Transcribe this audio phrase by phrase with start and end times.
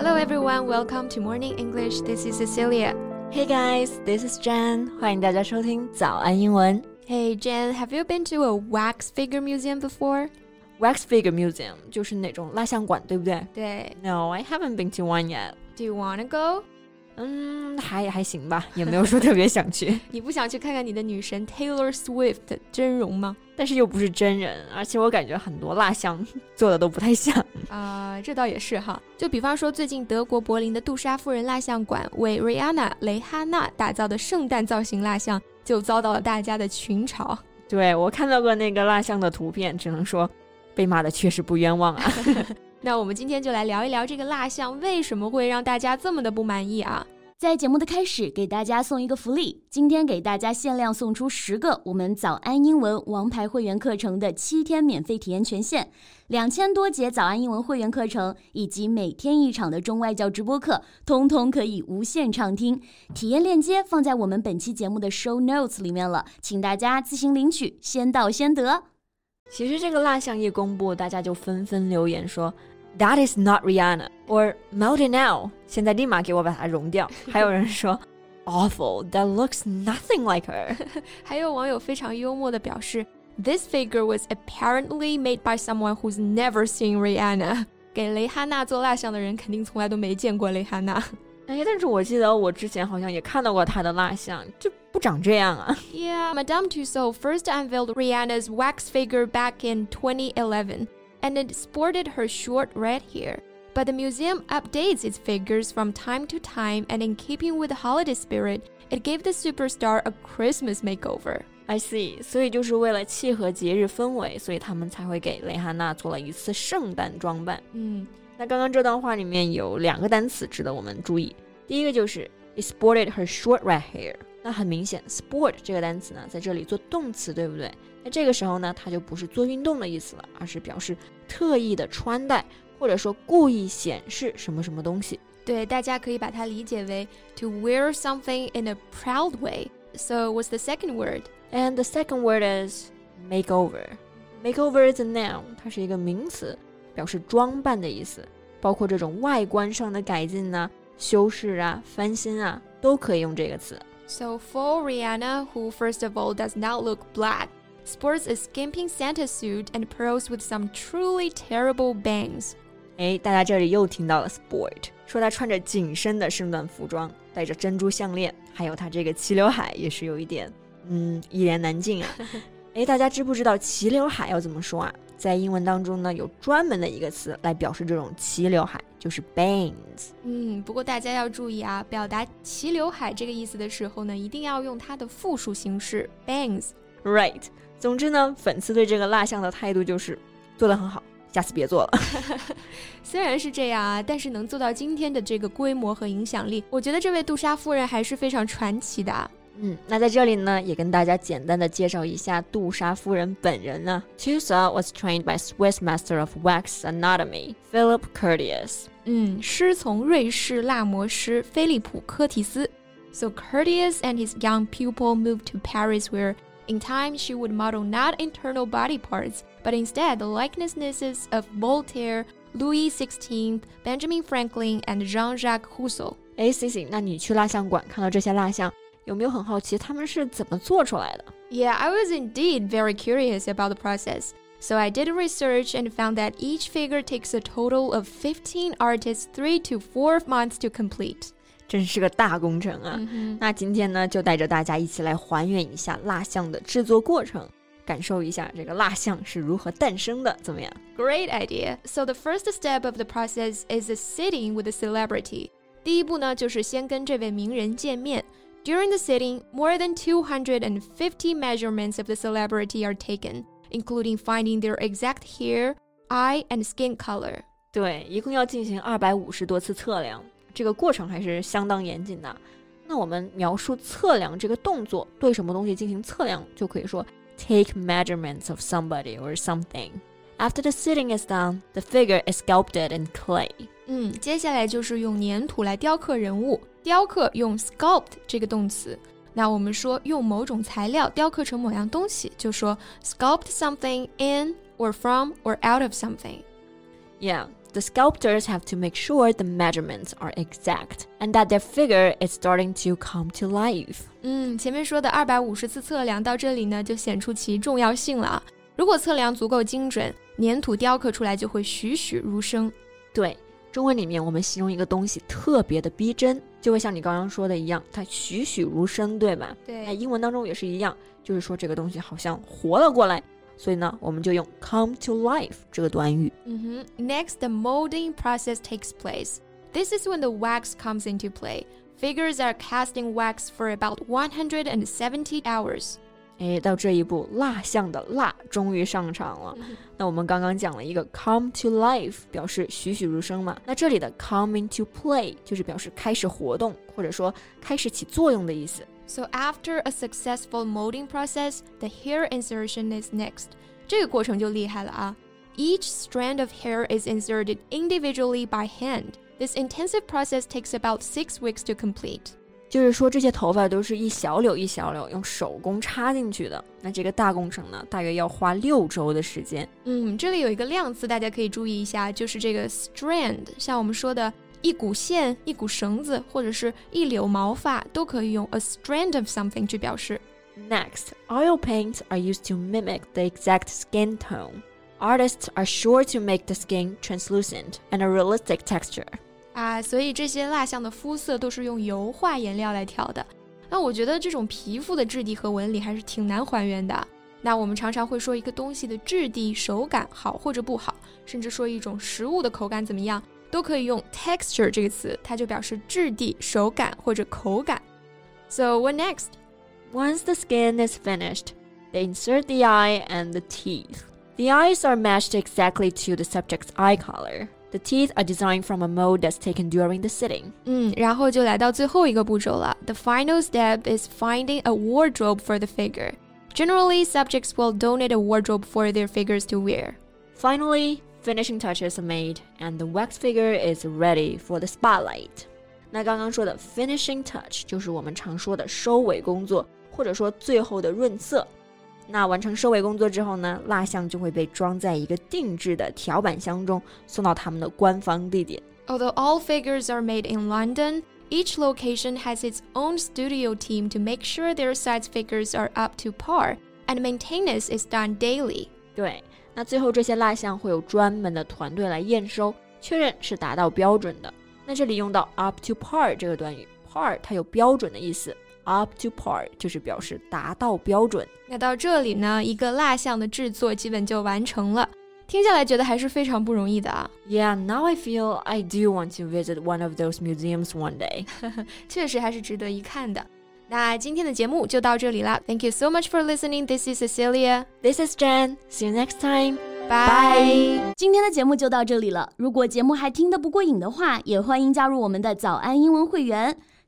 [0.00, 2.00] Hello everyone, welcome to Morning English.
[2.00, 2.94] This is Cecilia.
[3.30, 4.90] Hey guys, this is Jan.
[4.98, 6.82] 欢迎大家收听早安英文。
[7.06, 10.28] Hey Jan, have you been to a wax figure museum before?
[10.78, 13.46] Wax figure museum 就是那种蜡像馆，对不对？
[13.54, 13.96] 对。
[14.02, 15.52] No, I haven't been to one yet.
[15.76, 16.64] Do you wanna go?
[17.23, 19.99] 嗯，还还行吧，也没有说特别想去。
[20.11, 23.35] 你不想去看看你的女神 Taylor Swift 的真容吗？
[23.55, 27.33] 但是又不是真人，而且我感觉很多蜡像 做的都不太像。
[27.69, 28.99] 啊、这倒也是哈。
[29.17, 37.37] 就比方说，最近德国柏林的杜莎夫人蜡像馆为 Rihanna 蕾哈娜打造的圣诞造型蜡像，就遭到了大家的群嘲。
[37.69, 40.29] 对我看到过那个蜡像的图片，只能说
[40.73, 42.11] 被骂的确实不冤枉啊。
[42.81, 47.05] 那我们今天就来聊一聊这个蜡像为什么会让大家这么的不满意啊？
[47.41, 55.89] 在节目的开始，给大家送一个福利，今天给大家限量送出十个我们早安英文王牌会员课程的七天免费体验权限，
[56.27, 62.79] 两千多节早安英文会员课程以及每天一场的中外教直播课，通通可以无限畅听。
[63.15, 68.83] 体验链接放在我们本期节目的 show notes 里面了，请大家自行领取，先到先得。
[69.49, 72.53] 其实这个蜡像一公布，大家就纷纷留言说
[72.98, 77.10] That is not Rihanna or melt it now，现在立马给我把它融掉。
[77.30, 78.00] 还有人说
[78.46, 80.74] Awful, that looks nothing like her。
[81.22, 83.04] 还有网友非常幽默的表示，
[83.42, 87.66] This figure was apparently made by someone who's never seen Rihanna。
[87.92, 90.94] 给蕾哈娜做蜡像的人肯定从来都没见过蕾哈娜。
[91.48, 95.76] 哎，但是我记得我之前好像也看到过她的蜡像，就不长这样啊。
[95.92, 100.86] Yeah, Madame Tussauds first unveiled Rihanna's wax figure back in 2011,
[101.22, 103.40] and it sported her short red hair.
[103.74, 107.74] But the museum updates its figures from time to time, and in keeping with the
[107.74, 111.42] holiday spirit, it gave the superstar a Christmas makeover.
[111.66, 117.60] I see，所以就是为了契合节日氛围，所以他们才会给蕾哈娜做了一次圣诞装扮。
[117.72, 118.06] 嗯，
[118.38, 121.34] 那刚刚这段话里面有两个单词值得我们注意，
[121.66, 124.14] 第一个就是 it sported her short red hair。
[124.43, 127.71] 那很明显，sport 这个单词呢，在这里做动词，对不对？
[128.03, 130.97] 那这个时候呢，它就不是做运动的意思了，而是表示
[131.27, 132.43] 特意的穿戴，
[132.79, 135.19] 或者说故意显示什么什么东西。
[135.45, 139.69] 对，大家可以把它理解为 to wear something in a proud way.
[139.93, 141.23] So what's the second word?
[141.51, 142.91] And the second word is
[143.29, 143.85] makeover.
[144.43, 146.57] Makeover is a noun，它是一个名词，
[146.95, 148.27] 表示装扮的意思，
[148.59, 153.79] 包括这种外观上的改进呐、修饰啊、翻新啊，都可以用这个词。
[154.10, 157.48] So for Rihanna, who first of all does not look black,
[157.84, 162.52] sports a skimpy Santa suit and pearls with some truly terrible bangs.
[162.98, 170.50] 哎，大家这里又听到了 sport，说她穿着紧身的圣诞服装，戴着珍珠项链，还有她这个齐刘海也是有一点，
[170.88, 172.10] 嗯，一言难尽啊。
[172.74, 174.94] 哎，大家知不知道齐刘海要怎么说啊？
[175.21, 180.09] 在英文当中呢，有专门的一个词来表示这种齐刘海，就是 bangs。
[180.23, 186.69] 嗯，不过大家要注意啊，表达齐刘海这个意思的时候呢，一定要用它的复数形式 bangs。
[187.03, 187.43] Right，
[187.77, 190.17] 总之呢，粉丝对这个蜡像的态度就是
[190.57, 191.99] 做得很好，下次别做了。
[193.03, 199.29] 虽然是这样啊，但是能做到今天的这个规模和影响力，我觉得这位杜莎夫人还是非常传奇的啊。
[199.63, 204.03] 嗯，那在这里呢，也跟大家简单的介绍一下杜莎夫人本人呢。
[204.17, 208.85] Tussaud was trained by Swiss master of wax anatomy Philip Curtius。
[209.05, 212.69] 嗯，师从瑞士蜡模师菲利普·科提斯。
[213.13, 216.35] So Curtius and his young pupil moved to Paris, where
[216.67, 222.25] in time she would model not internal body parts, but instead the likenesses of Voltaire,
[222.53, 226.15] Louis XVI, Benjamin Franklin, and Jean-Jacques Rousseau。
[226.37, 228.71] 哎，醒醒，那你去蜡像馆看到这些蜡像？
[229.04, 231.24] 有没有很好奇他们是怎么做出来的？
[231.50, 234.30] Yeah, I was indeed very curious about the process.
[234.58, 239.26] So I did research and found that each figure takes a total of 15 artists
[239.34, 241.28] 3 to 4 months to complete.
[241.68, 242.96] 真是个大工程啊！
[242.96, 243.36] Mhm.
[243.40, 247.48] 那今天呢，就带着大家一起来还原一下蜡像的制作过程，
[247.84, 250.72] 感受一下这个蜡像是如何诞生的，怎么样？
[250.96, 251.78] Great idea.
[251.84, 255.50] So the first step of the process is a sitting with the celebrity.
[255.84, 258.24] 第一步呢，就是先跟这位名人见面。
[258.64, 264.74] During the sitting, more than 250 measurements of the celebrity are taken, including finding their
[264.80, 265.76] exact hair,
[266.08, 267.42] eye, and skin color.
[267.72, 270.20] 对，一共要进行二百五十多次测量，
[270.52, 272.36] 这个过程还是相当严谨的。
[272.88, 277.04] 那我们描述测量这个动作，对什么东西进行测量，就可以说
[277.36, 279.90] take measurements of somebody or something.
[280.38, 283.48] After the sitting is done, the figure is sculpted in clay.
[283.86, 286.60] 嗯，接下来就是用粘土来雕刻人物。
[286.82, 288.98] 雕刻用 sculpt 这个动词。
[289.32, 296.38] 那我们说用某种材料雕刻成某样东西，就说 sculpt something in or from or out of something。
[297.20, 302.14] Yeah, the sculptors have to make sure the measurements are exact and that their figure
[302.20, 304.00] is starting to come to life.
[304.22, 308.42] 嗯，前面说的二百五十次测量到这里呢，就显出其重要性了啊。
[308.76, 312.70] 如果测量足够精准，粘土雕刻出来就会栩栩如生。
[313.14, 313.36] 对，
[313.72, 319.54] 中文里面我们形容一个东西特别的逼真，就会像你刚刚说的一样，它栩栩如生，对吧？
[319.66, 323.22] 对那英文当中也是一样，就是说这个东西好像活了过来。
[323.58, 326.30] 所以呢，我们就用 come to life 这个短语。
[326.44, 329.36] 嗯哼，Next, the molding process takes place.
[329.72, 331.64] This is when the wax comes into play.
[331.98, 335.96] Figures are cast in wax for about 170 hours.
[336.40, 339.56] 哎，到这一步，蜡像的蜡终于上场了。
[339.96, 343.56] 那我们刚刚讲了一个 come to life，表示栩栩如生嘛。
[343.64, 348.82] 那这里的 come into play 就是表示开始活动，或者说开始起作用的意思。
[349.06, 353.46] So after a successful molding process, the hair insertion is next.
[353.88, 355.16] 这个过程就厉害了啊。
[355.56, 359.12] Each strand of hair is inserted individually by hand.
[359.38, 362.32] This intensive process takes about six weeks to complete.
[362.70, 366.62] 就是说，这些头发都是一小绺一小绺用手工插进去的。
[366.82, 369.66] 那这个大工程呢，大约要花六周的时间。
[369.84, 374.32] 嗯，这里有一个量词，大家可以注意一下，就是这个 strand，像我们说的
[374.62, 380.20] 一股线、一股绳子，或者是一绺毛发，都可以用 a strand of something 去表示。
[380.68, 384.62] Next, oil paints are used to mimic the exact skin tone.
[384.98, 389.06] Artists are sure to make the skin translucent and a realistic texture.
[389.52, 393.24] 啊，所以这些蜡像的肤色都是用油画颜料来调的。
[393.68, 397.06] 那我觉得这种皮肤的质地和纹理还是挺难还原的。
[397.42, 407.80] 那我们常常会说一个东西的质地、手感好或者不好，甚至说一种食物的口感怎么样，都可以用 texture 这个词，它就表示质地、手感或者口感。
[408.48, 409.28] So what next?
[409.92, 411.48] Once the skin is finished,
[411.92, 414.02] they insert the eye and the teeth.
[414.36, 417.48] The eyes are matched exactly to the subject's eye color.
[417.72, 420.52] The teeth are designed from a mold that's taken during the sitting.
[420.64, 422.76] 嗯，然后就来到最后一个步骤了。
[422.86, 426.14] The final step is finding a wardrobe for the figure.
[426.54, 429.96] Generally, subjects will donate a wardrobe for their figures to wear.
[430.34, 435.44] Finally, finishing touches are made and the wax figure is ready for the spotlight.
[435.90, 441.46] 那刚刚说的 finishing touch 就是我们常说的收尾工作，或者说最后的润色。
[442.07, 448.61] 那完成收尾工作之后呢，蜡像就会被装在一个定制的条板箱中，送到他们的官方地点。
[448.87, 454.23] Although all figures are made in London, each location has its own studio team to make
[454.23, 456.57] sure their size figures are up to par,
[456.87, 458.67] and maintenance is done daily.
[458.93, 464.33] 对，那最后这些蜡像会有专门的团队来验收，确认是达到标准的。
[464.65, 471.26] 那这里用到 up to par 这个短语，par 它有标准的意思 ，up to par 就是表示达到标准。
[471.48, 474.88] 那到这里呢，一个蜡像的制作基本就完成了。
[475.28, 481.26] 听下来觉得还是非常不容易的啊， Yeah, now I feel I do want to visit one of those museums one day.
[481.88, 483.26] 确实还是值得一看的。
[483.68, 486.66] 那今天的节目就到这里啦，Thank you so much for listening.
[486.66, 487.64] This is Cecilia.
[487.82, 488.56] This is Jen.
[488.70, 489.58] See you next time.
[489.88, 490.80] Bye.
[490.96, 492.30] 今天的节目就到这里了。
[492.36, 496.56] 如果节目还听得不过瘾的话，也欢迎加入我们的早安英文会员。